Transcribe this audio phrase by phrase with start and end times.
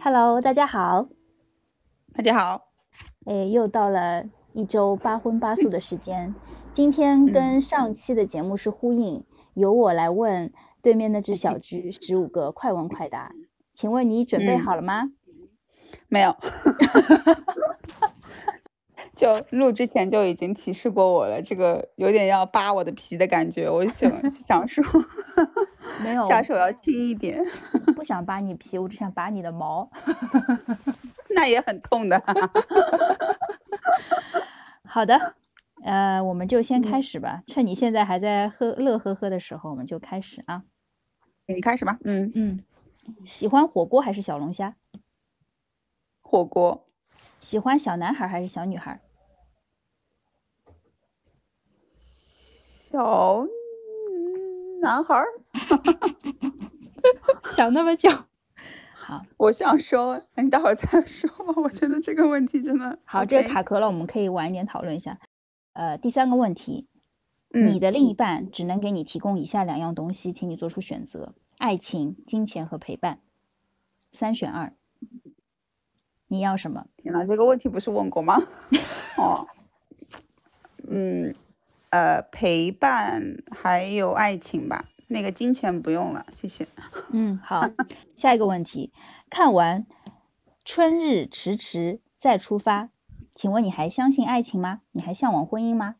[0.00, 1.08] Hello，大家好，
[2.14, 2.68] 大家好，
[3.26, 6.34] 哎，又到了一周八荤八素的时间。
[6.72, 9.24] 今天跟上期的节目是呼应，
[9.54, 13.32] 由我来问对面那只小猪十五个快问快答。
[13.74, 15.10] 请问你准备好了吗？
[16.08, 16.36] 没有，
[19.16, 23.68] 就录之前就已经提示过我了，这个有点要扒我的皮的感觉。
[23.68, 24.84] 我想想说，
[26.02, 27.42] 没有，下手要轻一点。
[27.96, 29.90] 不想扒你皮，我只想拔你的毛。
[31.30, 32.22] 那也很痛的。
[34.84, 35.18] 好的，
[35.82, 37.42] 呃，我们就先开始吧。
[37.46, 40.64] 趁你现在还在喝乐呵呵的时候，我们就开始啊。
[41.46, 41.98] 你开始吧。
[42.04, 42.60] 嗯嗯。
[43.24, 44.76] 喜欢火锅还是小龙虾？
[46.20, 46.84] 火锅。
[47.40, 49.00] 喜欢小男孩还是小女孩？
[51.94, 53.46] 小
[54.80, 55.24] 男孩。
[57.56, 58.10] 想那么久。
[58.92, 61.54] 好，我想说，你待会儿再说吧。
[61.56, 65.18] 我觉得这个问题真的好，这个卡壳了，我们可以晚一点讨论一下。
[65.72, 66.86] 呃，第三个问题，
[67.50, 71.34] 你的另一半只能给你提供以下两样东西，请你做出选择。
[71.56, 73.20] 爱情、金钱和陪伴，
[74.12, 74.74] 三选二，
[76.26, 76.86] 你要什么？
[76.96, 78.36] 天呐，这个问题不是问过吗？
[79.16, 79.46] 哦，
[80.86, 81.34] 嗯，
[81.90, 86.68] 呃，陪伴还有爱情吧，那个金钱不用了，谢谢。
[87.12, 87.62] 嗯，好，
[88.14, 88.92] 下一个问题，
[89.30, 89.84] 看完
[90.64, 92.84] 《春日迟迟再出发》，
[93.34, 94.82] 请问你还相信爱情吗？
[94.92, 95.96] 你还向往婚姻吗？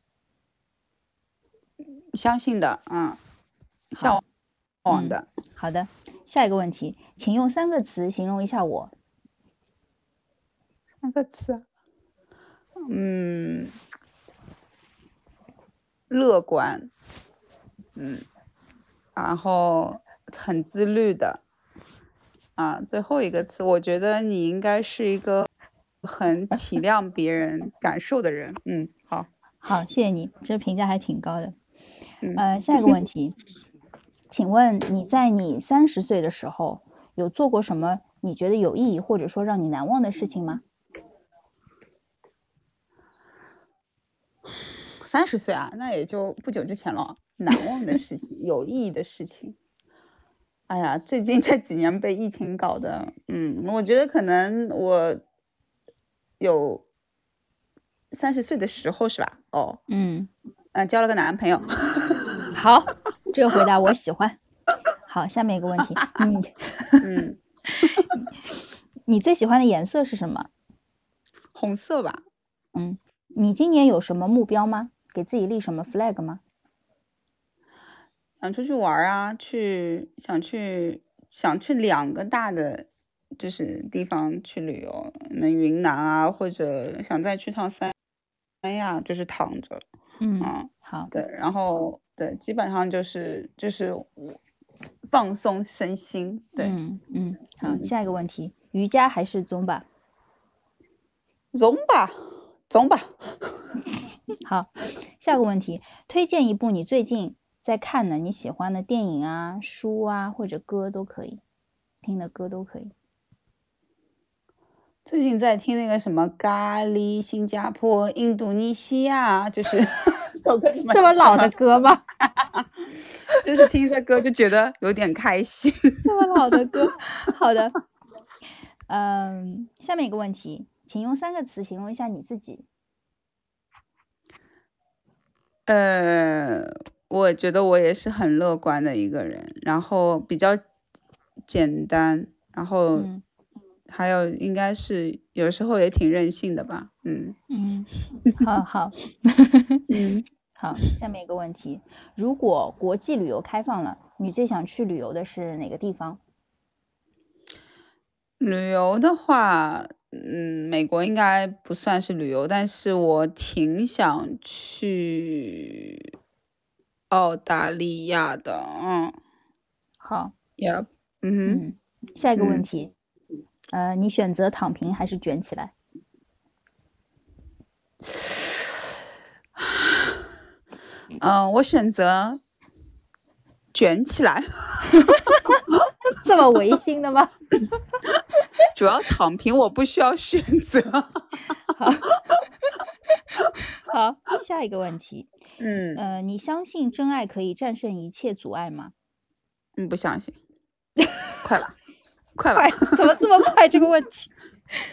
[2.14, 3.16] 相信的，嗯，
[3.92, 4.22] 向
[4.82, 5.08] 往。
[5.08, 5.86] 的，好的，
[6.24, 8.90] 下一个问题，请用三个词形容一下我。
[11.00, 11.64] 三个词，
[12.90, 13.68] 嗯，
[16.08, 16.90] 乐观，
[17.94, 18.18] 嗯，
[19.14, 20.00] 然后
[20.36, 21.40] 很自律的，
[22.54, 25.46] 啊，最后一个词，我觉得你应该是一个
[26.02, 28.54] 很体谅别人 感受的人。
[28.64, 29.26] 嗯，好，
[29.58, 31.54] 好，谢谢你，这评价还挺高的。
[32.36, 33.34] 呃，下一个问题。
[34.30, 36.82] 请问你在你三十岁的时候
[37.14, 40.60] 有做过什么你觉得有意义或者说让你难忘的事情吗？
[45.08, 47.16] 三十岁啊，那也就不久之前了。
[47.38, 49.56] 难忘的事情，有意义的事情。
[50.66, 55.18] 哎呀，最近这几年被疫情搞的，嗯，我觉得可能我
[56.36, 56.84] 有
[58.12, 59.38] 三十岁的时候是吧？
[59.50, 60.28] 哦，嗯，
[60.72, 61.58] 嗯，交了个男朋友。
[62.54, 62.84] 好。
[63.32, 64.38] 这个回答我喜欢。
[65.06, 66.42] 好，下面一个问题， 嗯
[67.04, 67.36] 嗯，
[69.06, 70.50] 你最喜欢的颜色是什么？
[71.52, 72.22] 红色吧。
[72.74, 72.98] 嗯，
[73.28, 74.90] 你今年有什么目标吗？
[75.18, 76.38] 给自己立什么 flag 吗？
[78.40, 82.86] 想出去玩啊，去想去想去两个大的
[83.36, 87.92] 就是地方去旅游，那云南啊，或者想再去趟三
[88.62, 89.80] 三亚，就是躺着。
[90.20, 90.40] 嗯，
[90.78, 92.00] 好，对，然后。
[92.18, 93.94] 对，基本上就是就是
[95.08, 96.44] 放松身心。
[96.52, 99.64] 对，嗯嗯，好，下一个问题，瑜伽还是宗
[102.68, 102.76] 吧？
[102.76, 103.00] 宗吧，宗吧。
[104.46, 104.70] 好，
[105.18, 111.40] 下个问题，推荐一部你最近在看的你喜欢的电影啊、书啊或者歌都可以，
[112.02, 112.92] 听的歌都可以。
[115.04, 119.78] 最近在听那个什么咖喱，新加坡、印度尼西亚，就是。
[120.92, 122.02] 这么老的歌吗？
[123.44, 125.72] 就是听这歌就觉得有点开心。
[126.04, 126.90] 这么老的歌，
[127.34, 127.70] 好的。
[128.86, 132.64] 嗯，下面一个问题，请用三个词形容一下你自己。
[135.66, 136.64] 呃，
[137.08, 140.56] 我觉得我也是很乐观的一个人，然后比较
[141.46, 143.04] 简单，然后
[143.86, 146.92] 还有应该是有时候也挺任性的吧。
[147.04, 147.84] 嗯嗯，
[148.46, 148.90] 好好，
[149.92, 150.24] 嗯。
[150.54, 151.80] 好，下面一个问题：
[152.16, 156.18] 如果国际旅游开放了，你最想去旅游的是哪个地方？
[158.38, 166.18] 旅游的话，嗯，美国应该不算是旅游，但是我挺想去
[167.08, 168.64] 澳大利亚的。
[168.82, 169.12] 嗯，
[169.98, 170.86] 好，Yeah，
[171.20, 171.76] 嗯，
[172.14, 172.94] 下一个问题，
[173.70, 175.74] 呃，你选择躺平还是卷起来？
[181.20, 182.40] 嗯， 我选择
[183.74, 184.42] 卷起来，
[186.24, 187.30] 这么违心的吗？
[188.74, 190.80] 主要躺平，我不需要选择。
[191.76, 191.90] 好，
[193.92, 194.16] 好，
[194.46, 195.28] 下一个问题，
[195.58, 198.92] 嗯，呃，你相信真爱可以战胜一切阻碍吗？
[199.76, 200.34] 嗯，不相信。
[201.44, 201.74] 快了，
[202.34, 202.70] 快了？
[202.96, 203.68] 怎么这么快？
[203.68, 204.30] 这个问题。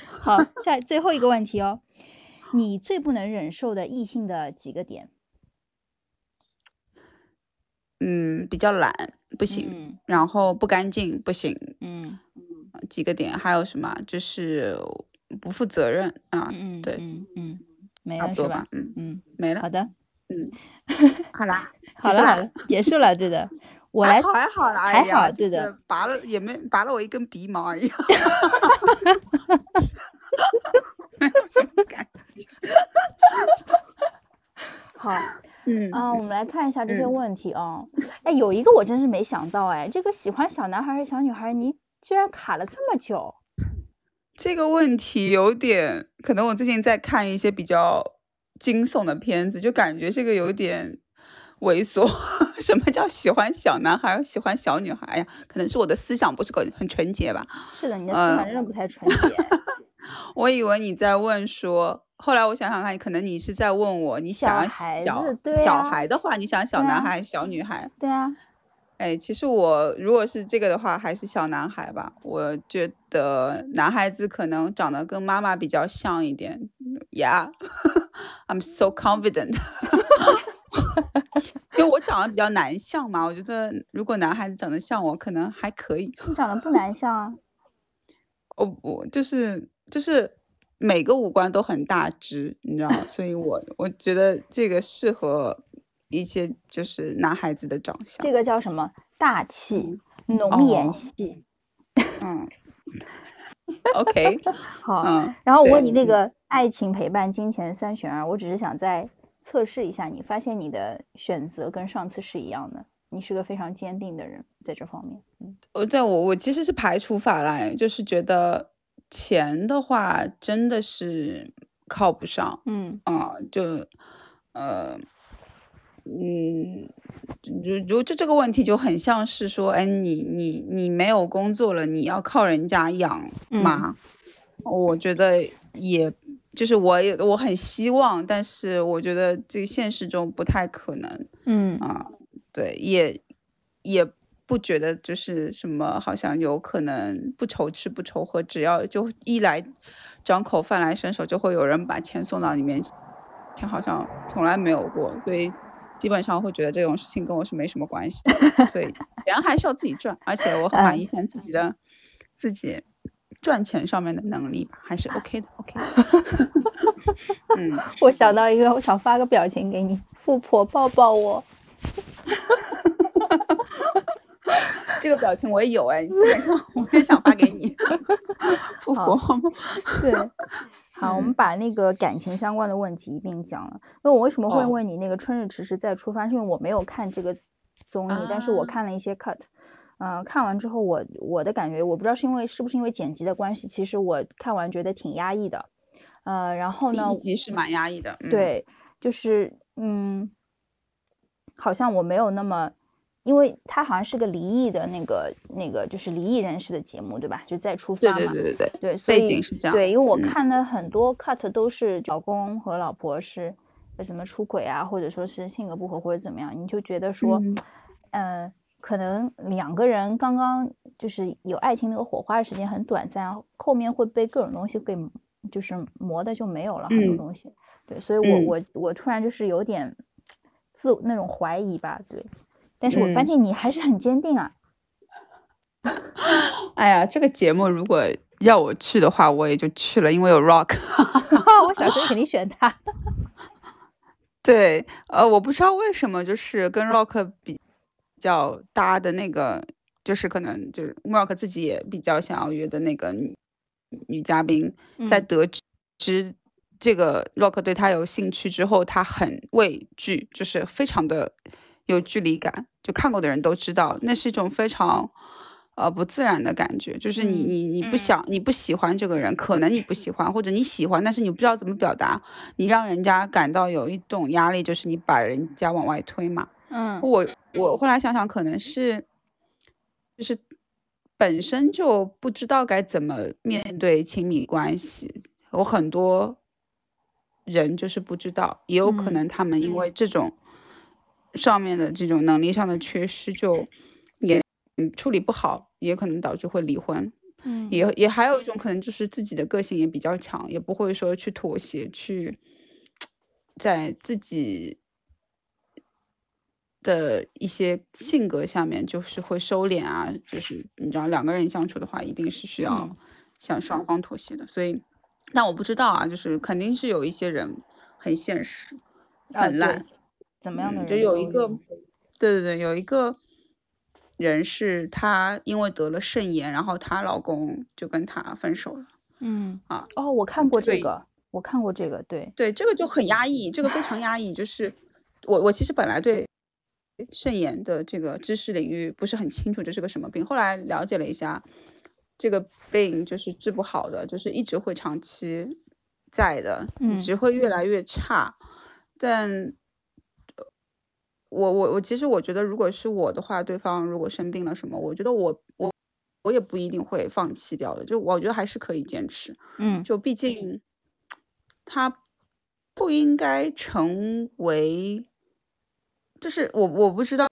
[0.07, 1.81] 好，下最后一个问题哦，
[2.53, 5.09] 你最不能忍受的异性的几个点？
[7.99, 8.93] 嗯，比较懒，
[9.37, 9.97] 不行。
[10.05, 11.75] 然后不干净，不行。
[11.81, 12.19] 嗯
[12.89, 13.95] 几个点还有什么？
[14.07, 14.77] 就是
[15.41, 16.49] 不负责任啊。
[16.51, 17.59] 嗯对，嗯嗯，
[18.03, 18.65] 没了是吧？
[18.71, 19.61] 嗯嗯，没了。
[19.61, 19.89] 好的。
[20.29, 20.49] 嗯，
[21.31, 23.47] 好啦，好了好了，结束了，对的。
[23.91, 25.77] 我来，还好啦，还好，对的。
[25.87, 27.89] 拔了也没拔了我一根鼻毛而已。
[34.97, 35.11] 好，
[35.65, 37.83] 嗯啊，我们来看一下这些问题啊。
[38.23, 41.73] 哎，有一个我真是没想到，哎，这个喜欢小男孩还是小女孩，你
[42.05, 43.33] 居然卡了这么久。
[44.35, 48.03] 这个问题有点，可能我最近在看一些比较
[48.59, 50.99] 惊悚的片子，就感觉这个有点
[51.61, 52.07] 猥琐。
[52.61, 55.25] 什么叫喜欢小男孩，喜欢小女孩呀？
[55.47, 57.47] 可能是我的思想不是很很纯洁吧。
[57.73, 59.35] 是的，你的思想真的不太纯洁。
[60.35, 64.95] 我以为你在问说，后来我想想看，可能你是在问我，你想小
[65.55, 67.89] 小孩的话，你想小男孩还是小女孩？
[67.99, 68.31] 对啊。
[68.97, 72.13] 哎，其实我如果是这个的话，还是小男孩吧。
[72.21, 76.69] 我觉得男孩子可能长得跟妈妈比较像一点。
[77.11, 79.55] Yeah，I'm so confident。
[81.77, 86.11] 因为我长得比较男相嘛，我觉得如果男孩子长得像我，可能还可以。
[86.27, 87.33] 你长得不男相啊？
[88.55, 90.37] 我我就是就是
[90.77, 95.63] 每个五官都很大只，你知道，所以我我觉得这个适合
[96.15, 98.23] 一些就是男孩子的长相。
[98.23, 98.91] 这个叫什么？
[99.17, 101.43] 大气浓颜系。
[102.21, 102.47] 嗯。
[103.95, 104.39] OK。
[104.81, 105.03] 好。
[105.05, 105.35] 嗯。
[105.43, 109.09] 然后我问你那个爱情、陪伴、金钱三选二，我只是想再
[109.43, 115.21] 测试一下你，发现你的选择跟上次是一样的，你是个非常坚定的人，在这方面。
[115.39, 115.57] 嗯。
[115.73, 118.71] 我在我我其实是排除法来，就是觉得。
[119.11, 121.53] 钱的话真的是
[121.87, 123.85] 靠不上，嗯啊，就
[124.51, 124.99] 呃，
[126.05, 126.87] 嗯，
[127.63, 133.95] 如如就这个问题就很像是说，哎，你你你没有工作了，你要靠人家养吗？
[134.63, 135.43] 我觉得
[135.73, 136.11] 也
[136.53, 142.07] 就是我也我很希望，但是我觉得这个现实中不太可能，嗯啊，
[142.51, 143.21] 对，也
[143.83, 144.07] 也。
[144.47, 149.65] 不觉得就是什么，好像有可能不愁吃不愁喝，只要就一来
[150.23, 152.79] 张口饭来伸手，就会有人把钱送到你面，
[153.55, 155.51] 前好像从来没有过，所以
[155.97, 158.33] 基本上会觉得这种事情跟我是没什么关系的。
[158.67, 158.85] 所以
[159.25, 161.75] 钱还是要自己赚，而且我很满意现在自己的
[162.35, 162.81] 自己
[163.41, 165.79] 赚钱上面的能力吧，还是 OK 的，OK。
[167.57, 171.43] 嗯，我想到一个，我想发个表情给你，富婆抱抱我。
[175.01, 177.75] 这个表情我也有哎，基本上我也想发给你。
[178.81, 179.19] 富婆，
[180.01, 180.11] 对，
[181.05, 183.79] 好，我们把那个感情相关的问题一并讲了。
[184.03, 186.25] 那我为什么会问你那个《春日迟迟再出发》？
[186.29, 187.35] 是因为我没有看这个
[187.87, 189.37] 综艺，但是我看了一些 cut。
[189.97, 195.69] 嗯，看完之后我我的感觉，我不知道是因为是不是因为剪辑的关系，其实我看完觉得挺压抑的。
[196.23, 198.17] 呃，然后呢，一集是蛮压抑的。
[198.29, 198.65] 对，
[198.99, 200.29] 就是嗯，
[201.55, 202.71] 好像我没有那么。
[203.25, 207.41] 因为它好像是个离异的那个那个就是离异人士的节目，对吧？
[207.47, 208.17] 就再出发嘛。
[208.17, 208.97] 对对对对对。
[209.07, 209.75] 背景是这样。
[209.75, 213.51] 对，因为我看的很多 cut 都是老公和老婆是
[214.03, 217.41] 什么出轨啊，或者说是性格不合或者怎么样，你就觉得说，
[218.11, 224.95] 嗯，可能两个人刚刚就是有爱情那个火花的时间很短暂，后面会被各种东西给
[225.51, 227.51] 就是磨的就没有了很多东西。
[227.89, 229.95] 对，所以我我我突然就是有点
[230.73, 232.23] 自那种怀疑吧，对。
[232.85, 234.51] 但是我发现你还是很坚定啊！
[236.75, 238.03] 哎呀，这个节目如果
[238.41, 240.75] 要我去的话，我也就去了，因为有 Rock。
[241.67, 242.75] 我小时候肯定选他。
[244.43, 247.59] 对，呃，我不知道为什么，就是跟 Rock 比
[248.19, 249.65] 较搭的那个，
[250.03, 253.35] 就是可能就是 Rock 自己也比较想要约的那个女
[254.09, 254.71] 女嘉宾，
[255.09, 255.47] 在得
[255.97, 256.35] 知
[256.79, 261.33] 这个 Rock 对他有兴趣之后，他很畏惧，就是非常的。
[261.87, 265.07] 有距离感，就看过的人都知道，那是一种非常，
[265.75, 266.97] 呃，不自然的感觉。
[266.97, 272.21] 就是你你你不想你不喜欢这个人，可能你不喜欢，或者你喜欢，但是你不知道怎么表达，
[272.55, 276.47] 你让人家感到有一种压力，就是你把人家往外推嘛。
[276.69, 279.05] 嗯，我我后来想想，可能是，
[280.17, 280.37] 就是
[281.17, 285.21] 本身就不知道该怎么面对亲密关系，
[285.53, 286.37] 有很多
[287.43, 290.33] 人就是不知道，也有可能他们因为这种。
[291.35, 293.67] 上面的这种能力上的缺失，就
[294.19, 294.41] 也
[294.77, 297.11] 嗯处理不好，也可能导致会离婚。
[297.43, 302.39] 嗯，也也还有一种可能就是自己的个性也比较强，也不会说去妥协，去
[303.57, 304.79] 在自己
[306.81, 312.95] 的一些性格下面就是会收敛啊，就是你知道两个人相处的话，一定是需要嗯
[313.39, 314.81] 向双方妥协的，所以，
[315.33, 317.55] 但我不知道啊，就是肯定是有一些人
[317.99, 318.75] 很现实，
[319.33, 319.85] 很烂。
[320.45, 321.47] 怎么样的嗯，就有一个，
[322.19, 323.17] 对对对，有一个
[324.17, 328.85] 人是她因为得了肾炎，然后她老公就跟她分手了。
[329.21, 334.31] 嗯啊，哦，我看过这个，我看过这个，对，对，这个就很压抑，这个非常压抑。
[334.33, 334.71] 就是
[335.25, 336.27] 我我其实本来对
[337.11, 341.41] 肾炎的这个知识领域不是很清楚，这是个什么病，后来了解了一下，
[342.19, 345.57] 这个病就是治不好的，就是一直会长期
[346.11, 348.35] 在的，嗯只会越来越差。
[348.99, 349.51] 但
[351.35, 355.71] 我我我其实我觉得，如果是我的话，对方如果生病了什么，我觉得我我
[356.23, 359.35] 我也不一定会放弃掉的，就我觉得还是可以坚持。
[359.59, 360.61] 嗯就毕竟
[361.65, 361.99] 他
[362.73, 365.05] 不应该成为，
[366.19, 367.27] 就是我我不知道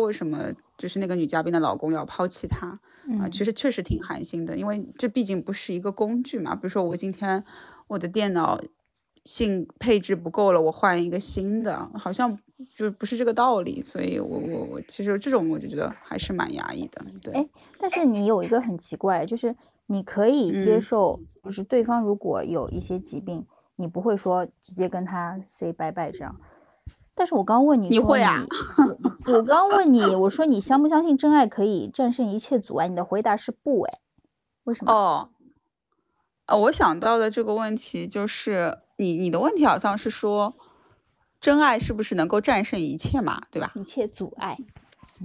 [0.00, 6.54] 为什么，就是那个女嘉宾的老公要抛弃她啊，嗯其实确实挺寒心的，因为这毕竟不是一个工具嘛。
[6.54, 7.44] 比如说我今天
[7.88, 8.60] 我的电脑
[9.24, 12.38] 性配置不够了，我换一个新的，好像
[12.74, 13.82] 就不是这个道理。
[13.82, 17.34] 所以我我我其实这种我就觉得还是蛮压抑的，对。
[17.34, 17.48] 哎
[17.80, 19.54] 但是你有一个很奇怪，就是
[19.86, 23.46] 你可以接嗯受，就是对方如果有一些疾病，
[23.76, 26.34] 你不会说直接跟他 say 拜拜这样。
[27.14, 28.44] 但是我刚问你说你会啊
[29.26, 32.88] 我我刚问你，我说你相不相信真爱可以战胜一切阻碍？
[32.88, 33.98] 你的回答是不，哎，
[34.64, 34.92] 为什么？
[34.92, 35.28] 哦，
[36.46, 40.56] 呃，我想到的这个问题就是你你的问题好像是说，
[41.40, 43.72] 真爱是不是能够战胜一切嘛，对吧？
[43.74, 44.56] 一切阻碍，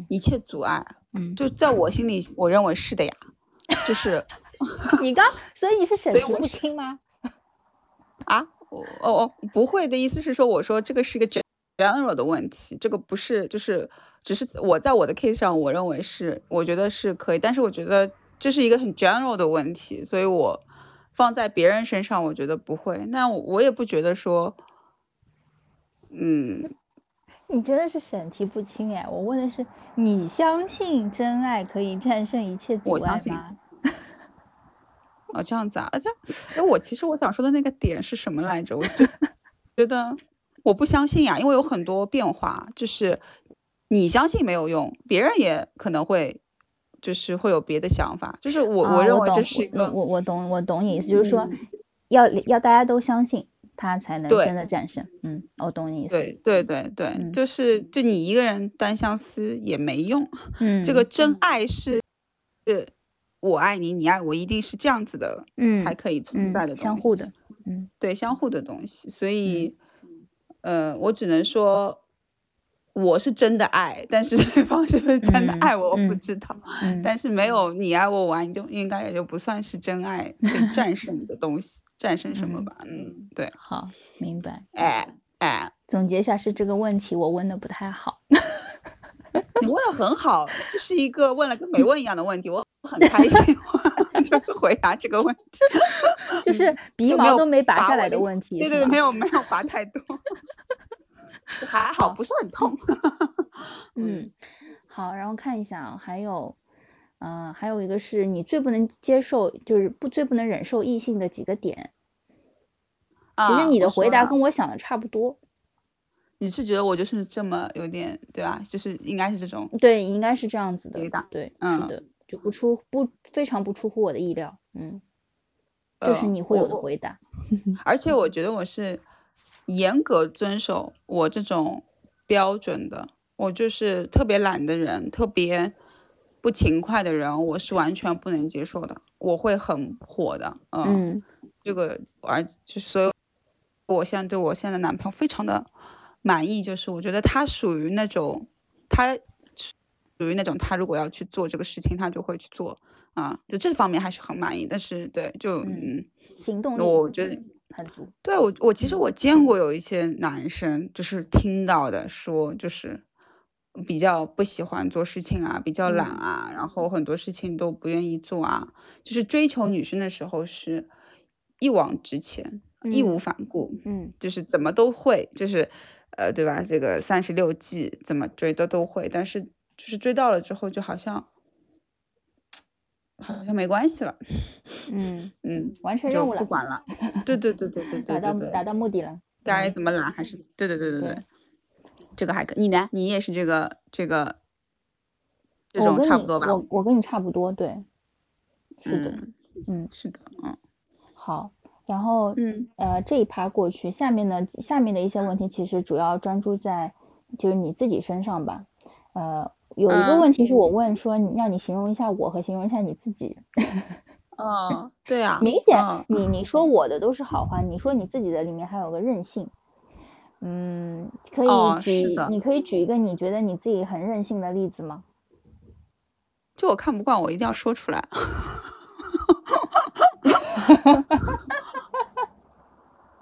[0.09, 3.13] 一切阻碍，嗯，就在我心里，我认为是的呀，
[3.87, 4.23] 就是
[5.01, 6.99] 你刚，所以你是审题不清吗？
[8.25, 11.41] 啊，我哦哦，不会的意思是说，我说这个是一个 gen-
[11.77, 13.89] general 的问题，这个不是就是
[14.23, 20.59] 只是我在我的 case 上，我认为是我觉得是可以，但是我觉得这是一个很 general 的问题，所以我
[21.13, 23.05] 放在别人身上，我觉得不会。
[23.07, 24.55] 那我我也不觉得说，
[26.13, 26.69] 嗯，
[27.49, 29.05] 你真的是审题不清哎！
[29.09, 29.65] 我问的是，
[29.95, 33.57] 你相信真爱可以战胜一切阻碍我相信吗？
[35.33, 36.17] 哦，这样子啊，啊这样，
[36.57, 38.77] 哎，我其实我想说的那个点是什么来着？
[38.77, 39.05] 我觉
[39.75, 40.15] 觉得
[40.63, 43.19] 我不相信呀，因为有很多变化，就是
[43.87, 46.39] 你相信没有用，别人也可能会
[47.01, 51.57] 就是会有别的想法，就是我、我认为这是一个我我我懂我懂你意思，就是说嗯
[52.09, 55.05] 要要大家都相信他才能真的战胜。
[55.23, 56.11] 嗯，我懂你意思。
[56.17, 56.39] 对。
[56.43, 57.31] 对对对，嗯。
[57.33, 57.81] 就是。
[57.91, 60.27] 就你一个人单相思也没用，
[60.59, 62.01] 嗯，这个真爱是
[62.65, 62.87] 是
[63.39, 67.31] 我爱你，你爱我，一定是这样子的，嗯才可以存嗯在的相互的，
[67.65, 67.89] 嗯。
[67.99, 69.75] 对相互的东西，所以，
[70.61, 71.99] 呃，我只能说，
[72.93, 76.55] 我是真的爱，但是 对方是不是真的嗯爱我，我不嗯知道。
[76.81, 80.33] 嗯，但是没有你爱我，我爱你，就应该也就不算是真爱，
[80.75, 82.75] 战胜的东西，战胜什么嗯吧？
[82.83, 84.61] 嗯，对，好，明白。
[84.73, 85.07] 哎
[85.39, 88.15] 哎，总结一下是这个问题我问的不太好。
[89.61, 93.55] 你问的很好，这是一个问了跟没问一样的问题，我很开心，
[94.29, 95.43] 就是回答这个问题。
[96.43, 100.03] 就是鼻毛都没拔下来的的问题，对对对，没有没有拔太多，
[101.65, 102.77] 还好不是很痛。
[103.95, 104.29] 嗯，
[104.87, 106.53] 好，然后看一下啊，还有，
[107.25, 111.91] 嗯、还有一个是你最不能接受，就是不最不能忍受异性的几个点。
[113.37, 115.37] 其实啊你的回答跟我想的差不多，
[116.39, 118.61] 你是觉得我就是这么有点对吧？
[118.69, 125.01] 就是应该是这种，对，应该是这样子的回答，对，是嗯的，就不出不非常不出乎我的意料，嗯，
[126.01, 127.17] 就是呃你会有的回答，
[127.85, 128.99] 而且我觉得我是
[129.67, 131.83] 严格遵守我这种
[132.27, 133.07] 标准的。
[133.35, 135.73] 我就是特别懒的人，特别
[136.43, 140.57] 不勤快的人，我是完全不能接受的，我会很火的。
[140.71, 141.23] 嗯，嗯
[141.63, 143.11] 这个而就所以，
[143.87, 145.65] 我现在对我现在的男朋友非常的
[146.21, 148.45] 满意，就是我觉得他属于那种
[148.89, 149.15] 他
[149.55, 152.77] 属于那种他如果要去做这个事情，他就会去做
[153.13, 154.67] 啊，就这方面还是很满意。
[154.69, 155.69] 但是对，就嗯
[155.99, 157.41] 嗯，行动力我觉得。
[157.75, 163.03] 很足，对我，我其实我见过有一些男生，就是听到的说，就是
[163.87, 170.87] 比较不喜欢做事情啊，比较懒嗯啊，然后很多事情都不愿意做啊，就是追求女生的时候是
[171.59, 172.61] 一往直前，
[172.91, 175.69] 义无嗯反顾，嗯就是怎么都会，就是
[176.17, 176.61] 呃，对吧？
[176.61, 181.29] 这个三十六计怎么追的都会，但是就是追到了之后，就好像
[183.17, 184.19] 好像没关系了。
[184.91, 186.83] 嗯 嗯，完成任务了，不管了。
[187.25, 189.19] 对对对对对对，达到达到目的了。
[189.43, 191.23] 该怎么懒还是对对对对对，
[192.15, 192.89] 这个还可你呢？
[192.91, 194.37] 你也是这个这个
[195.71, 196.47] 这种差不多吧？
[196.47, 197.83] 我我跟你差不多，对，
[198.79, 199.11] 是的，
[199.67, 200.57] 嗯，是的，嗯，
[201.15, 201.51] 好，
[201.85, 206.93] 然后嗯呃这一趴过去，下面呢下面的一些问题其实主要专注在
[207.37, 208.65] 就是你自己身上吧，
[209.13, 213.39] 呃，有一个问题是我问说，让你形容一下我和形容一下你自己。
[214.37, 215.77] 哦，对啊，明显
[216.07, 219.47] 你你说我的都是好话，你说你自己的里面还有个任性，
[220.45, 221.47] 嗯，可以
[221.81, 225.03] 举，你可以举一个你觉得你自己很任性的例子吗？
[226.55, 228.05] 就我看不惯，我一定要说出来。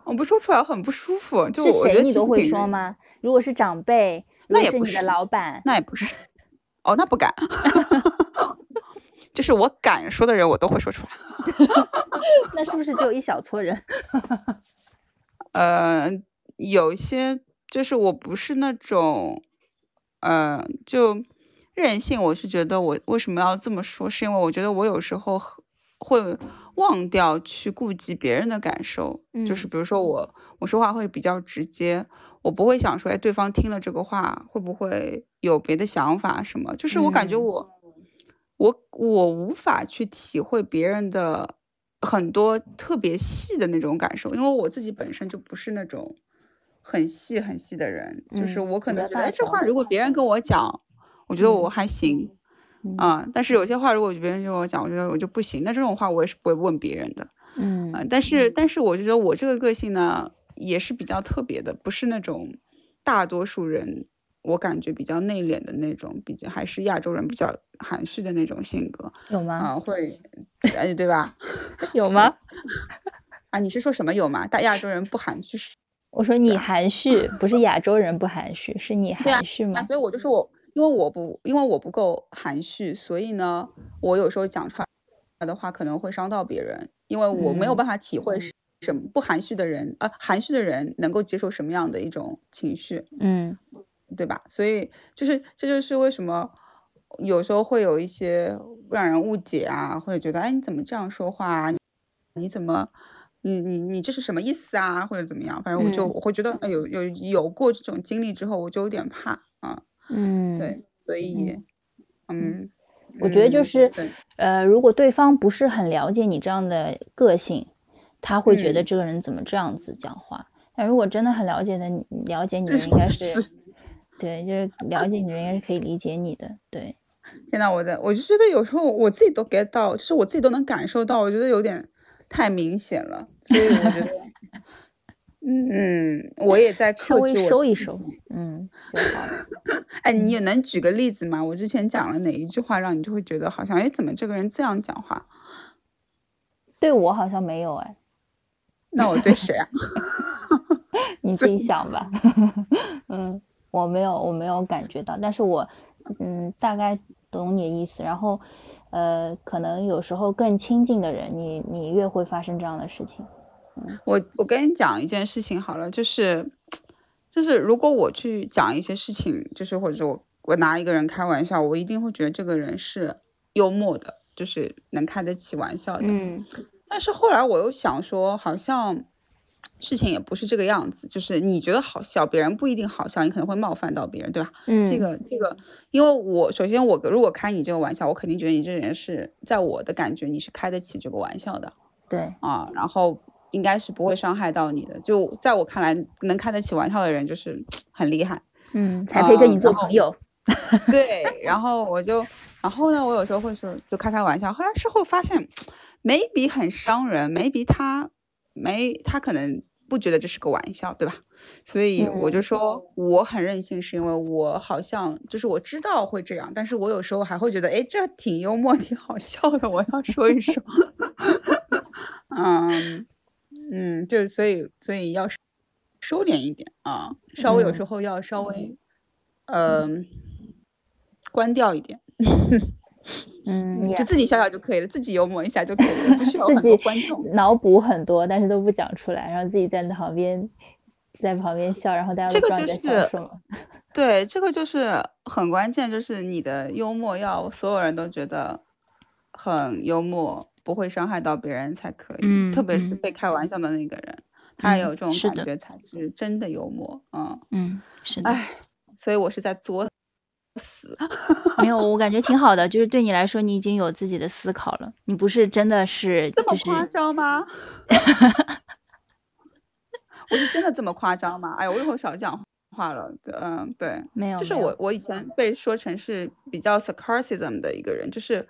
[0.03, 1.47] 我不说出来很不舒服。
[1.51, 2.97] 就是谁你都会说吗？
[3.21, 6.15] 如果是长辈，那也不是你的老板，那也不是。
[6.83, 7.31] 哦，那不敢。
[9.33, 11.11] 就是我敢说的人，我都会说出来。
[12.53, 13.81] 那是不是只有一小撮人？
[15.53, 16.09] 呃，
[16.70, 17.39] 有一些
[17.70, 19.41] 就是我不是那种，
[20.20, 21.24] 呃，就
[21.74, 22.22] 任性。
[22.22, 25.41] 我是觉得我为什么要这么说，是因为我觉得我有时候
[26.00, 26.38] 会
[26.75, 29.24] 忘掉去顾及别人的感受。
[29.46, 32.06] 就是比如说我我说话会比较直接，
[32.44, 36.75] 我不会想说，哎，对方听了这个话会不会有别的想法什么？
[36.75, 37.70] 就是我感觉我。
[38.58, 41.56] 我我无法去体会别人的
[42.00, 46.15] 很多特别细的那种感受，因为我自己本身就不是那种
[46.81, 50.81] 很细很细的人，就是我可能觉得，哎，这话如果别人跟我讲，
[51.27, 52.29] 我觉得我还行，
[52.97, 62.53] 啊，但是有些话如果别人跟我讲，我觉得我就不行，那这种话我也是不会问别人的，嗯，但是但是我就觉得我这个个性呢也是比较特别的，不是那种
[63.03, 64.07] 大多数人。
[64.43, 69.53] 我感觉比较内敛的那种，比较还是亚洲人比较含蓄的那种性格，有吗？
[69.56, 70.19] 啊，会，
[70.75, 71.38] 哎，对吧？
[71.93, 72.34] 有吗？
[73.51, 74.47] 啊，你是说什么有吗？
[74.47, 75.60] 大亚洲人不含蓄？
[76.12, 79.84] 我说你含蓄，不是亚洲人不含蓄，是你含蓄吗？
[79.84, 83.67] 所以我就说我，因为我不，因为我不够含蓄，所以呢，
[84.02, 84.82] 我有时候讲出
[85.39, 88.39] 来的话可能会伤到别人，因为我没有办法体会
[88.82, 93.58] 什么不含蓄的人啊，含蓄的人能够接受什么样的一种情绪，嗯。
[94.17, 94.43] 对吧？
[94.50, 96.52] 所以就是这就是为什么
[97.19, 98.54] 有时候会有一些
[98.89, 101.74] 让人误解啊，或者觉得哎你怎么这样说话啊？
[102.34, 102.89] 你怎么
[103.41, 105.06] 你你你这是什么意思啊？
[105.06, 105.62] 或者怎么样？
[105.63, 109.84] 反正我就我会觉得哎有有有过这种经历之后，我就有点怕啊。
[110.10, 111.58] 嗯，对，所以
[112.27, 112.69] 嗯，
[113.19, 113.91] 我觉得就是
[114.38, 117.67] 呃，如果对方不是很了解你这样的个性，
[118.21, 120.47] 他会觉得这个人怎么这样子讲话。
[120.75, 121.86] 但如果真的很了解的
[122.25, 123.45] 了解你的，应该是。
[124.17, 126.58] 对，就是了解你，人家是可以理解你的。
[126.69, 126.95] 对，
[127.49, 131.89] 天呐，我的，我就觉得有时候我自己都 get 到，就是我自己都能感受到，我觉得有点
[132.32, 134.10] 太明显了，所以我觉得，
[135.46, 138.70] 嗯，我也在克制，收一收，嗯，
[139.13, 139.22] 好。
[140.04, 141.44] 哎，你也能举个例子吗？
[141.44, 145.28] 我之前讲了哪一句话，让你就会觉得好像，哎，怎么这个人这样讲话？
[146.80, 147.96] 对我好像没有，哎，
[148.91, 149.67] 那我对谁啊？
[151.22, 152.10] 你自己想吧，
[153.10, 153.41] 嗯。
[153.72, 155.65] 我没有，我没有感觉到，但是我，
[156.20, 157.00] 嗯，大概
[157.32, 158.04] 懂你的意思。
[158.04, 158.39] 然后，
[158.91, 163.26] 呃，可能有时候更亲近的人，你你越会发生这样的事情。
[163.78, 166.52] 嗯，我我跟你讲一件事情好了，就是，
[167.30, 173.22] 就是如果我去讲一些事情，就是或者我我拿一个人开玩笑，我一定会觉得这个人是
[173.54, 176.04] 幽默的，就是能开得起玩笑的。
[176.06, 176.46] 嗯，
[176.88, 179.06] 但是后来我又想说，好像。
[179.80, 184.52] 事情也不是这个样子，就是你觉得好笑，别人不一定好笑，你可能会冒犯到别人，对吧？
[184.67, 185.56] 嗯，这个这个，
[185.89, 191.74] 因为我首先我如果开你这个玩笑，我肯定觉得你这人是在我的感觉你是开得起这个玩笑的，
[192.08, 193.21] 对啊，然后
[193.52, 195.00] 应该是不会伤害到你的。
[195.00, 198.41] 就在我看来，能开得起玩笑的人就是很厉害，
[198.74, 200.15] 嗯，才配跟你做朋友。
[200.89, 202.24] 对，然后我就，
[202.62, 205.47] 然后呢，我有时候会说就开开玩笑，后来事后发现，
[206.04, 208.10] maybe 很伤人，maybe 他
[208.53, 209.61] 没他可能。
[209.89, 211.13] 不觉得这是个玩笑，对吧？
[211.65, 220.63] 所以我就说我很任性，是因为我好像就是我知道会这样，但是我有时候还会觉得，哎，这挺幽默，挺好笑的，我要说一说。
[222.37, 223.05] 嗯
[223.73, 225.27] 嗯，就所以所以要
[225.99, 228.77] 收敛一点啊，稍微有时候要稍微
[229.47, 230.07] 嗯
[231.33, 231.99] 关掉一点。
[233.45, 240.49] 嗯，就自己笑笑就可以了，自己幽默一下就可以了，不需要 自己观众脑补很多，但是都不讲出来，然后自己在旁边
[241.13, 243.29] 在旁边笑，然后大家都知道你在笑什么。
[243.93, 248.61] 对，这个就是很关键，就是你的幽默要所有人都觉得
[249.33, 252.19] 很幽默，不会伤害到别人才可以。
[252.21, 254.17] 嗯特别是嗯被开玩笑的那个人，
[254.57, 257.01] 他有这种感觉才是真的幽默。
[257.11, 258.47] 嗯，嗯，是的，哎，
[258.95, 259.85] 所以我是在作
[260.55, 260.97] 死。
[261.61, 267.45] 没有，我感觉挺好的，就是对你来说，你已经有自己的思考了，你不是真的是就是这么夸张吗？
[270.29, 271.55] 我是真的这么夸张吗？
[271.57, 272.41] 哎呀，我以后少讲
[272.75, 273.13] 话了。
[273.41, 278.47] 嗯，对，没有，就是我我以前被说成是比较 sarcasm 的一个人，就是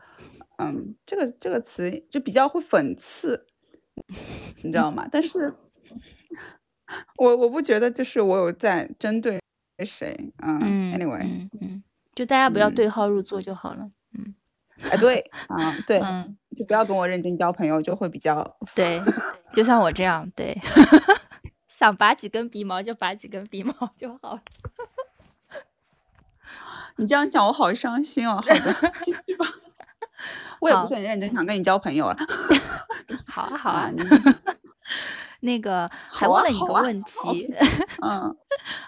[0.60, 3.48] 嗯，这个这个词就比较会讽刺，
[4.64, 5.08] 你知道吗？
[5.12, 5.54] 但是
[7.18, 9.42] 我我不觉得就是我有在针对
[9.84, 10.16] 谁。
[10.44, 11.84] 嗯嗯，anyway，嗯嗯，
[12.14, 13.90] 就大家不要嗯对号入座就好了。
[14.18, 14.36] 嗯
[14.90, 19.00] 哎，对，啊，对，嗯，就不要跟我认真交朋友，就会比较 对，
[19.54, 20.60] 就像我这样，对，
[21.70, 24.42] 想拔几根鼻毛就拔几根鼻毛就好了。
[26.98, 28.36] 你这样讲，我好伤心哦。
[28.36, 28.56] 好的，
[29.04, 29.46] 继续吧。
[30.60, 32.18] 我也不是很认真想跟你交朋友了。
[33.28, 34.04] 好啊，好啊，你
[35.42, 37.54] 那个 还问了一个问题，
[38.04, 38.36] 嗯，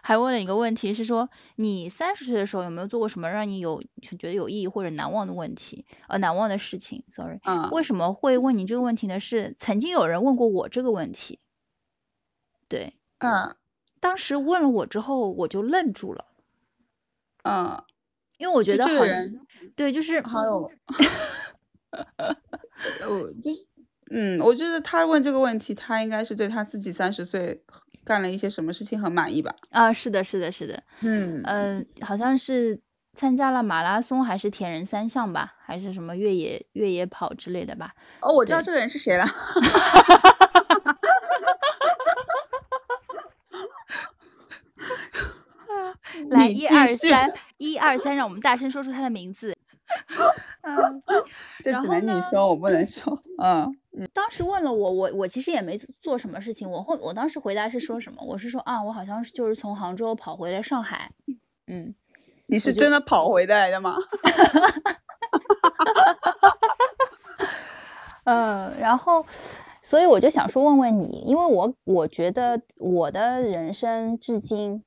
[0.02, 5.86] 还问了一个问题是说，你三十岁的时候有没有做过什么让你有觉得有意义或者难忘的问题？
[6.08, 7.40] 呃，难忘的事情，sorry。
[7.46, 9.20] 嗯为什么会问你这个问题呢？
[9.20, 11.40] 是曾经有人问过我这个问题，
[12.70, 13.56] 对，嗯
[14.00, 16.26] 当时问了我之后，我就愣住了，
[17.44, 17.82] 嗯，
[18.38, 18.92] 因为我觉得好
[19.76, 20.72] 对，就是好有，
[23.10, 23.66] 我 就是，
[24.16, 27.64] 嗯，我觉得他问这个问题，他应该是对他自己三十岁
[28.06, 29.56] 干了一些什么事情很满意吧？
[29.72, 32.80] 啊，是的，是的，是的，嗯呃，好像是
[33.16, 37.94] 参加了马拉松还是铁人三项吧，还是什么越野越野跑之类的吧。
[38.22, 39.26] 哦，我知道这个人是谁了。
[46.30, 49.58] 来，你一二三，一二三，让我们大声说出他的名字。
[50.64, 51.04] 嗯，
[51.62, 53.18] 这只能你说，我不能说。
[53.42, 53.72] 嗯
[54.12, 56.68] 当时问了我，我我其实也没做什么事情。
[56.70, 58.24] 我后我当时回答是说什么？
[58.26, 61.08] 我是说啊，我好像是就是从杭州跑回来上海。
[61.68, 61.94] 嗯，
[62.48, 63.96] 你是真的跑回来的吗？
[68.26, 69.24] 嗯，然后，
[69.82, 74.82] 所以我就想说问问你，因为我我觉得我的人生至今，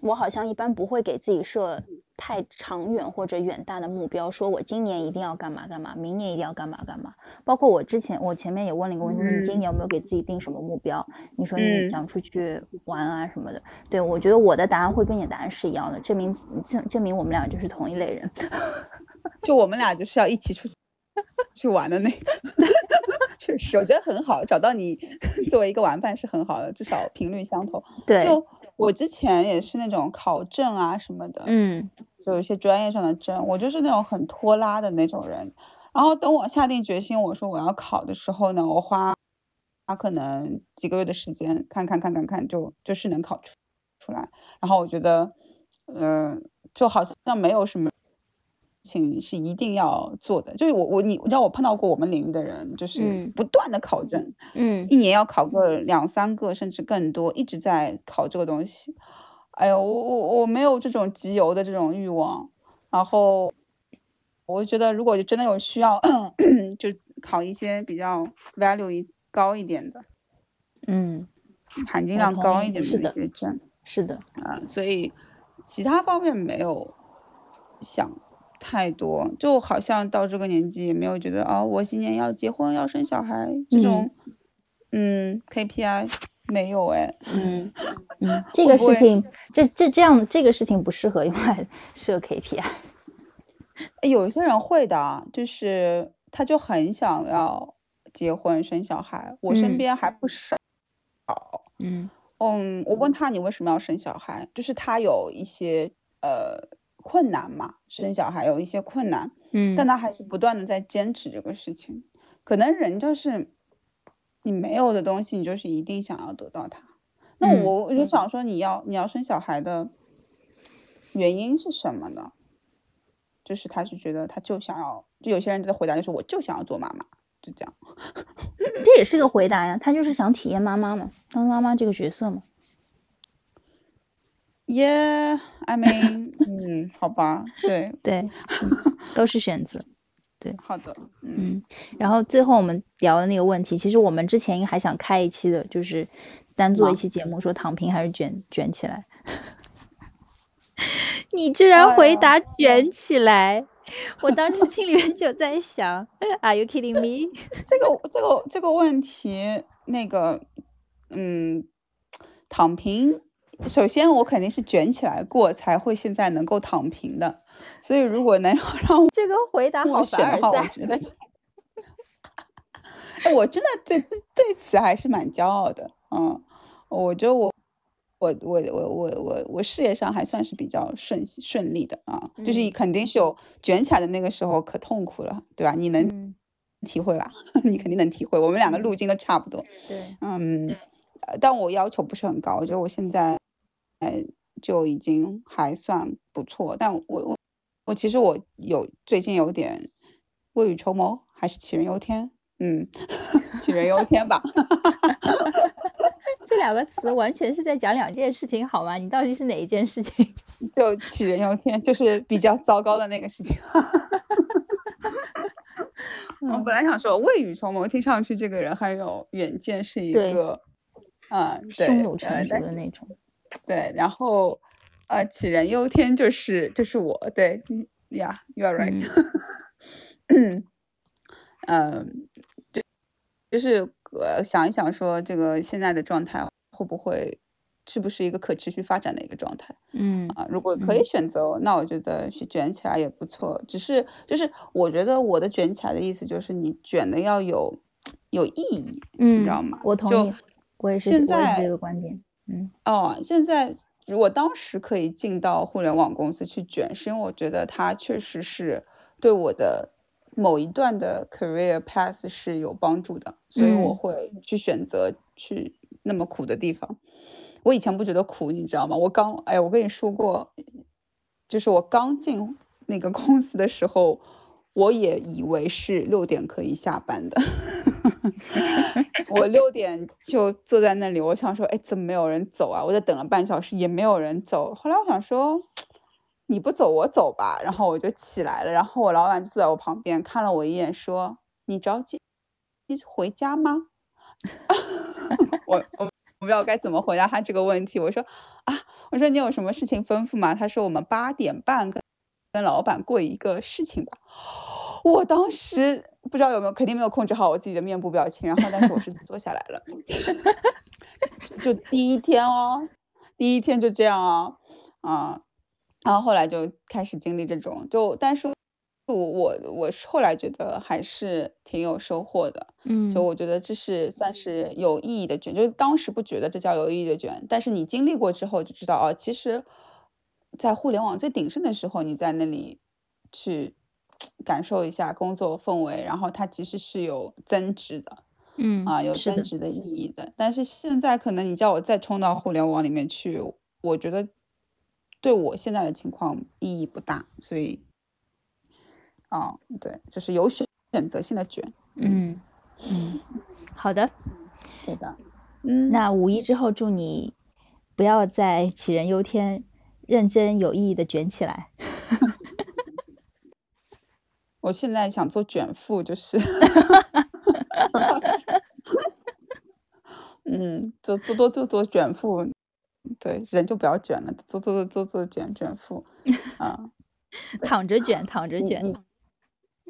[0.00, 1.82] 我好像一般不会给自己设
[2.18, 7.14] 太长远或者远大的目标，说我今年一定要干嘛干嘛，明年一定要干嘛干嘛。
[7.44, 11.06] 包括我之前，我前面也问了一个问题，你今嗯年有没有给自己定什么目标？
[11.38, 13.62] 你说你嗯想出去玩啊什么的。
[13.88, 16.34] 对我觉得我的答案会跟你的答案是一样的，证明
[16.68, 18.28] 证证明我们俩就是同一类人。
[19.42, 20.68] 就我们俩就是要一起出
[21.54, 22.32] 去玩的那个。
[23.38, 24.98] 确实，我觉得很好，找到你
[25.48, 27.80] 作为一个玩伴是很好的，至少频率相同。
[28.04, 28.44] 对，就
[28.78, 31.90] 我之前也是那种考证啊什么的，嗯
[32.24, 35.52] 就有一些专业上的证，我就是那种很拖拉的那种人。
[35.92, 39.14] 然后等我下定决心，我说我要考的时候呢，我花
[39.86, 43.56] 花可能几个月的时间，看看看看看，就就是能考出
[43.98, 44.28] 出来。
[44.60, 45.32] 然后我觉得，
[45.86, 46.38] 呃，
[46.72, 47.97] 就好像没有什么事
[48.88, 50.54] 情是一定要做的。
[50.54, 58.94] 就是我我你你知道我碰到过我们领域的人，就是嗯不断的考证，嗯一年要考个两三个甚至更多，一直在考这个东西。
[59.52, 62.48] 哎呦，我我我没有这种集邮的这种欲望，
[62.90, 63.52] 然后
[64.46, 66.00] 我觉得如果真的有需要，
[66.78, 66.88] 就
[67.20, 70.00] 考一些比较 value 一高一点的，
[70.86, 71.26] 嗯，
[71.86, 74.18] 含金量高一点的一些证是的。
[74.34, 75.12] 啊，所以
[75.66, 76.94] 其他方面没有
[77.80, 78.08] 想
[78.60, 84.10] 太多，就好像到这个年纪也没有觉得啊、我今年要结婚要生小孩这种，
[84.92, 86.10] 嗯 KPI
[86.46, 87.14] 没有哎。
[87.32, 87.72] 嗯
[88.20, 89.22] 嗯，这个事情，
[89.54, 92.64] 这这这样这个事情不适合用来 设 KPI。
[94.02, 97.76] 诶有一些人会的啊，就是他就很想要
[98.12, 100.56] 结婚生小孩，我身嗯边还不少。
[101.78, 105.92] 嗯嗯，我问他你为什么要生小孩，就是他有一些
[106.22, 106.58] 呃
[107.08, 112.04] 困难嘛，生小孩有一些困难，嗯，但他还是不断的在坚持这个事情。
[112.44, 113.50] 可能人就是
[114.42, 116.82] 你没有的东西，你就是一定想要得到它。
[117.38, 119.88] 那嗯我我就想说，你要你要生小孩的
[121.12, 122.32] 原因是什么呢？
[123.42, 127.06] 就是他是觉得他就想要，就有些人的回答就是我就想要做妈妈，
[127.40, 127.74] 就这样。
[128.84, 132.42] 这也是个回答呀，他就是想体验妈妈嘛，当妈妈这个角色嘛。
[134.66, 138.20] Yeah, I mean， 嗯，好吧，对，对，
[138.62, 139.78] 嗯都是选择。
[140.40, 141.62] 对好的，嗯，嗯，
[141.98, 146.06] 然后最后我们聊的那个问题，其实我们之前还想开一期的，就是
[146.56, 149.04] 单做一期节目，说躺平还是卷卷起来。
[151.32, 153.66] 你居然回答卷起来，
[154.22, 156.06] 我当时心里面就在想，
[156.40, 157.28] Are you kidding me？
[157.66, 160.40] 这个这个这个问题，那个，
[161.10, 161.66] 嗯，
[162.48, 163.20] 躺平，
[163.66, 167.42] 首先我肯定是卷起来过，才会现在能够躺平的。
[167.80, 168.54] 所以如果能
[168.88, 170.98] 让我 这个回答好选的话，我觉得，
[173.34, 175.90] 我真的对对此还是蛮骄傲的。
[176.10, 176.42] 嗯，
[176.88, 177.52] 我觉得我。
[178.20, 185.72] 我我我我我我事业上还算是比较顺顺利的啊，就是肯定是有卷起来的那个时候可痛苦了，对吧？
[185.78, 186.34] 你能
[186.84, 187.30] 体会吧？
[187.62, 189.64] 你肯定能体会，我们两个路径都差不多。
[189.86, 190.68] 对，嗯，
[191.40, 193.38] 但我要求不是很高，我觉得我现在呃
[194.60, 196.76] 就已经还算不错。
[196.78, 197.38] 但我我
[197.86, 199.90] 我其实我有最近有点
[200.54, 202.30] 未雨绸缪，还是杞人忧天？
[202.58, 202.88] 嗯，
[203.60, 204.42] 杞人忧天吧。
[206.44, 208.94] 这两个词完全是在讲两件事情，好吗？
[208.96, 210.34] 你到底是哪一件事情？
[210.72, 213.56] 就杞人忧天，就是比较糟糕的那个事情。
[216.40, 220.60] 我本来想说未雨绸缪，听上去这个人很有远见，是一个
[221.28, 223.06] 啊，胸有成竹的那种。
[223.66, 224.60] 对，然后
[225.08, 227.62] 呃，杞人忧天就是就是我，对
[228.10, 229.02] ，Yeah，you are right。
[230.28, 230.64] 嗯
[231.66, 232.28] 嗯，
[232.72, 232.82] 就
[233.50, 233.92] 就是。
[234.10, 237.38] 呃，想一想，说这个现在的状态会不会
[237.86, 239.76] 是不是一个可持续发展的一个状态？
[239.92, 243.62] 嗯啊，如果可以选择，那我觉得是卷起来也不错。
[243.68, 247.78] 只是就是我觉得我的卷起来的意思就是你卷的要有
[248.30, 249.78] 有意义，嗯，你知道吗？
[249.84, 250.32] 我同意，
[250.78, 252.18] 我也是现在这个观点。
[252.48, 258.84] 嗯哦，现在如果当时可以进到互联网公司去卷，是因为我觉得它确实是
[259.20, 259.90] 对我的。
[260.36, 266.96] 某一段的 career path 是有帮助的，所以我会去选择去那么苦的地方。
[267.64, 268.96] 我以前不觉得苦，你知道吗？
[268.96, 270.52] 我刚哎，我跟你说过，
[271.48, 272.56] 就是我刚进
[272.86, 274.20] 那个公司的时候，
[274.74, 277.42] 我也以为是六点可以下班的。
[279.30, 282.82] 我六点就坐在那里，我想说，哎，怎么没有人走啊？
[282.84, 284.74] 我在等了半小时，也没有人走。
[284.74, 285.62] 后来我想说。
[286.50, 287.60] 你不走，我走吧。
[287.62, 291.36] 然后我就起来了，然后我老板就坐在我旁边，看了我一眼，说
[291.68, 292.18] ：“你着急
[292.86, 293.88] 你回家吗？”
[295.68, 298.00] 我我 我不知道该怎么回答他这个问题。
[298.00, 298.24] 我说
[298.64, 302.02] ：“啊，我说你有什么事情吩咐吗？”他说：“我们八点半跟
[302.50, 304.16] 跟老板过一个事情吧。
[305.04, 308.48] ”我当时不知道有没有，肯定没有控制好我自己的面部表情。
[308.48, 309.82] 然后，但是我是坐下来了，
[311.62, 312.88] 就第一天哦，
[313.36, 314.56] 第一天就这样啊，
[315.00, 315.40] 啊。
[316.04, 318.48] 然后后来就开始经历这种，就但是，
[319.06, 329.64] 我我我是后来觉得还是挺有收获的，嗯，就我觉得这是算是有意义的卷，就是当时不觉得这叫有意义的卷，但是你经历过之后就知道哦，其实，
[330.56, 332.78] 在互联网最鼎盛的时候，你在那里
[333.32, 333.74] 去
[334.44, 338.24] 感受一下工作氛围，然后它其实是有增值的，
[338.56, 340.32] 嗯啊，有增值的意义的。
[340.36, 343.40] 但是现在可能你叫我再冲到互联网里面去，
[343.80, 344.28] 我觉得。
[345.20, 347.82] 对我现在的情况意义不大，所以，
[349.30, 352.40] 哦，对，就是有选选择性的卷，嗯
[352.88, 353.20] 嗯，
[353.74, 354.08] 好的，
[354.86, 355.16] 对的，
[355.64, 357.34] 嗯，那五一之后祝你
[357.96, 359.64] 不要再杞人忧天，
[360.06, 361.70] 认真有意义的卷起来。
[364.68, 366.36] 我现在想做卷腹，就是，
[370.44, 372.46] 嗯，做做多做做卷腹。
[373.18, 376.04] 对，人就不要卷了，做做做做做卷卷腹，
[376.58, 376.90] 啊，
[377.62, 378.94] 躺着卷，躺着卷，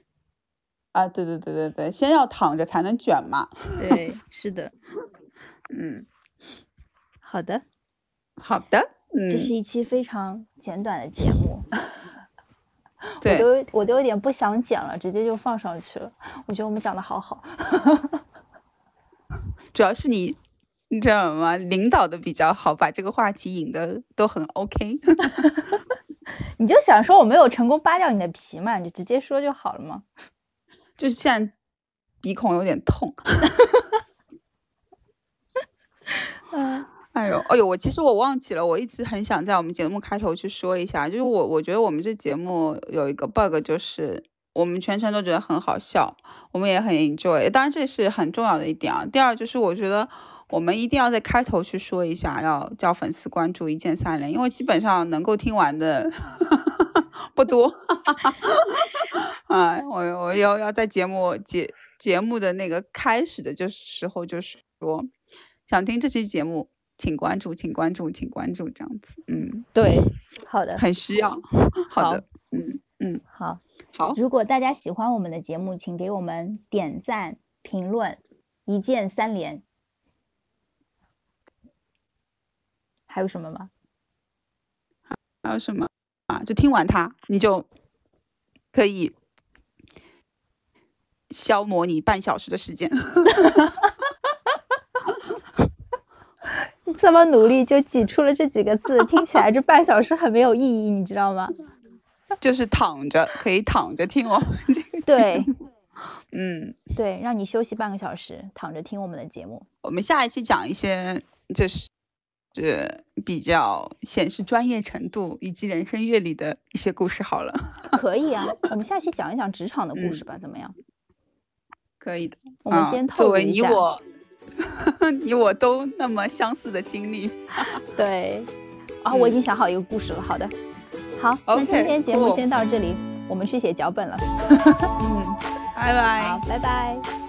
[0.93, 3.49] 啊，对对对对对，先要躺着才能卷嘛。
[3.81, 4.73] 对，是的，
[5.77, 6.07] 嗯，
[7.21, 7.63] 好的，
[8.41, 11.81] 好的，嗯，这是一期非常简短的节目，对，
[13.25, 16.11] 我都我都有点不想剪了，直接就放上去了。
[16.47, 17.43] 我觉得我们讲的好好，
[19.73, 20.37] 主要是你。
[20.91, 21.55] 你知道吗？
[21.59, 24.99] 领导的比较好，把这个话题引的都很 OK。
[26.57, 28.79] 你就想说我没有成功扒掉你的皮嘛？
[28.81, 30.05] 你就直接说就好了嘛。
[30.97, 31.53] 就是现在
[32.23, 33.15] 鼻孔有点痛。
[36.53, 36.87] 嗯，
[37.19, 46.17] 哎呦，哎呦，我其实我忘记了，我一直很想在我们节目开头去说一下，就是我我觉得我们这节目有一个 bug，就是我们全程都觉得很好笑，
[46.53, 49.05] 我们也很 enjoy，当然这是很重要的一点啊。
[49.05, 50.09] 第二就是我觉得。
[50.51, 56.11] 我们一定要在开头去说一下，要叫粉丝关注一键三连，因为基本上能够听完的
[57.37, 57.71] 不多。
[59.45, 65.05] 啊， 我我要要在节目节节目的那个开始的就是时候，就是说
[65.69, 69.23] 想听这期节目，请关注，请关注，请关注，这样子。
[69.29, 70.01] 嗯，对，
[70.47, 71.31] 好的，很需要。
[71.89, 73.57] 好的，嗯，嗯，好，
[73.97, 74.13] 好。
[74.17, 78.19] 如果大家喜欢我们的节目，请给我们点赞、评论，
[78.65, 79.63] 一键三连。
[83.07, 83.71] 还有什么吗？
[85.43, 85.89] 还有什么
[86.27, 86.43] 啊？
[86.45, 87.65] 就听完它，你就
[88.73, 89.15] 可以
[91.31, 92.91] 消磨你半小时的时间。
[96.99, 101.49] 这么努力就挤出了这几个字，听起来这半小时很没有意义，你知道吗？
[102.41, 105.43] 就是躺着，可以躺着听我们这个对，
[106.33, 109.65] 嗯，对，让你休息半个小时，躺着听我们的节目。
[109.81, 111.23] 我们下一期讲一些，
[111.55, 111.89] 就是
[112.53, 117.23] 这比较显示专业程度以及人生阅历的一些故事。
[117.23, 117.55] 好了，
[117.99, 120.75] 可以啊，我们下期讲一讲职场的故事吧，怎么样？
[121.99, 122.37] 可以的。
[122.63, 124.01] 我们先作为你我，
[125.23, 127.31] 你我都那么相似的经历。
[127.97, 128.43] 对，
[129.03, 130.21] 啊，我已经想好一个故事了。
[130.21, 130.49] 好的。
[131.21, 132.95] 好，那今天节目先到这里，
[133.29, 134.17] 我们去写脚本了。
[134.51, 135.37] 嗯，
[135.75, 136.23] 拜拜。
[136.23, 137.28] 好，拜拜。